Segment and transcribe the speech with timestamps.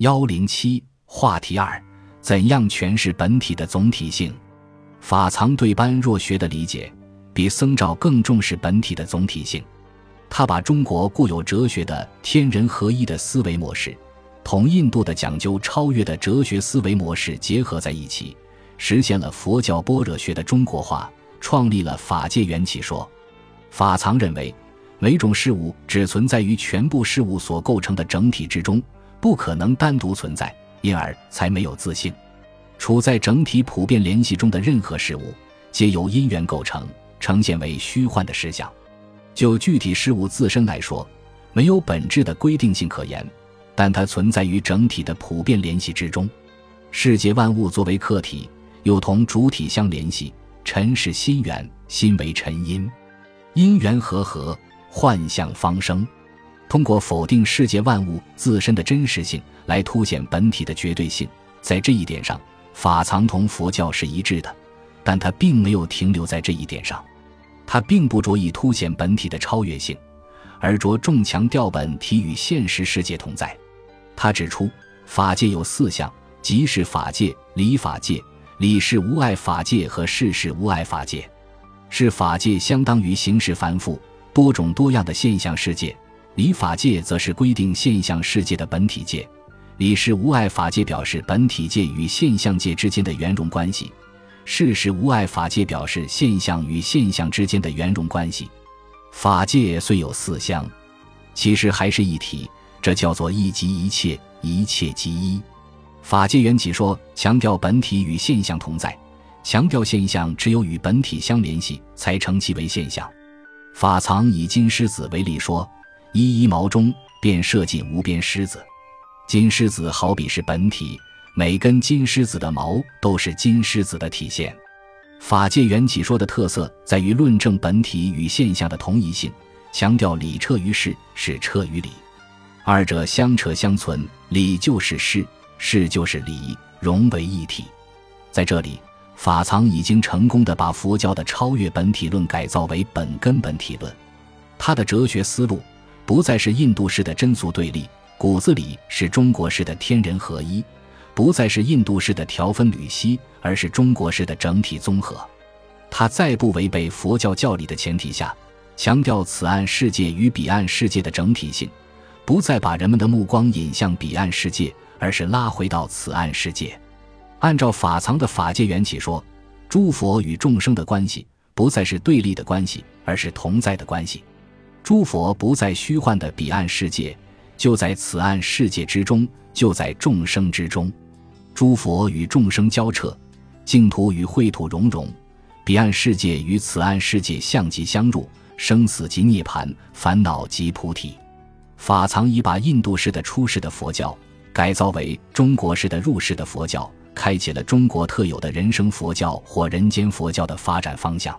[0.00, 1.78] 幺零七话题二：
[2.22, 4.34] 怎样诠释本体的总体性？
[5.02, 6.90] 法藏对般若学的理解，
[7.34, 9.62] 比僧肇更重视本体的总体性。
[10.30, 13.94] 他把中国固有哲学的天人合一的思维模式，
[14.42, 18.34] 同印度的讲究超越的哲学思维模式结合在一起，
[18.78, 21.12] 实现了佛教般若学的中国化，
[21.42, 23.06] 创立了法界缘起说。
[23.70, 24.54] 法藏认为，
[24.98, 28.82] 每种事物只存在于全部事物所构成的整体之中。
[29.20, 32.12] 不可能单独存在，因而才没有自信。
[32.78, 35.34] 处在整体普遍联系中的任何事物，
[35.70, 38.70] 皆由因缘构成，呈现为虚幻的实相。
[39.34, 41.06] 就具体事物自身来说，
[41.52, 43.24] 没有本质的规定性可言，
[43.74, 46.28] 但它存在于整体的普遍联系之中。
[46.90, 48.48] 世界万物作为客体，
[48.82, 50.32] 又同主体相联系。
[50.64, 52.88] 尘是心源，心为尘因，
[53.54, 54.56] 因缘和合，
[54.88, 56.06] 幻象方生。
[56.70, 61.28] 通过否定世界万物自身的真实性，来凸显本体的绝对性。
[61.60, 62.40] 在这一点上，
[62.74, 64.54] 法藏同佛教是一致的，
[65.02, 67.04] 但他并没有停留在这一点上。
[67.66, 69.96] 他并不着意凸显本体的超越性，
[70.60, 73.54] 而着重强调本体与现实世界同在。
[74.14, 74.70] 他指出，
[75.06, 76.08] 法界有四项，
[76.40, 78.22] 即是法界、理法界、
[78.58, 81.28] 理是无碍法界和事是无碍法界。
[81.88, 84.00] 是法界相当于形式繁复、
[84.32, 85.96] 多种多样的现象世界。
[86.36, 89.28] 理法界则是规定现象世界的本体界，
[89.78, 93.92] 理是无碍法界表示本体界与现象界之间的圆融关系，
[94.44, 98.48] 事实无碍法界表示现象与现象之间的圆融关系。
[99.12, 100.64] 法界虽有四相，
[101.34, 102.48] 其实还是一体，
[102.80, 105.42] 这叫做一即一切，一切即一。
[106.00, 108.96] 法界缘起说强调本体与现象同在，
[109.42, 113.06] 强调现象只有与本体相联系才成其为现象。
[113.74, 115.68] 法藏以金狮子为例说。
[116.12, 118.58] 一一毛中便射进无边狮子，
[119.28, 120.98] 金狮子好比是本体，
[121.36, 124.56] 每根金狮子的毛都是金狮子的体现。
[125.20, 129.30] 法界缘起说的特色在于论证本体与现象的同一性，
[129.72, 131.90] 强调理彻于事，事彻于理，
[132.64, 135.24] 二者相彻相存，理就是事，
[135.58, 137.64] 事就是理，融为一体。
[138.32, 138.80] 在这里，
[139.14, 143.94] 法藏已经成功的把佛教的超越本体论改造为本根本体论，
[144.58, 145.62] 他的哲学思路。
[146.10, 147.88] 不再是印度式的真俗对立，
[148.18, 150.60] 骨子里是中国式的天人合一；
[151.14, 155.24] 不再是印度式的条分缕析，而是中国式的整体综合。
[155.88, 158.34] 它在不违背佛教教理的前提下，
[158.76, 161.70] 强调此岸世界与彼岸世界的整体性，
[162.24, 166.76] 不再把人们的目光引向彼岸世界，而是拉回到此岸世界。
[167.38, 169.24] 按照法藏的法界缘起说，
[169.68, 174.24] 诸佛与众生的关系不再是对立的关系，而是同在的关系。
[174.82, 177.16] 诸佛不在虚幻的彼岸世界，
[177.56, 180.90] 就在此岸世界之中，就在众生之中。
[181.54, 183.16] 诸佛与众生交彻，
[183.64, 185.08] 净土与秽土融融，
[185.64, 191.14] 彼岸世界与此岸世界相即相入，生死即涅槃，烦恼即菩提。
[191.76, 194.16] 法藏已把印度式的出世的佛教
[194.52, 201.38] 改造为中国式的入世的佛教，开启了中国特有的人生佛教或人间佛教的发展方向。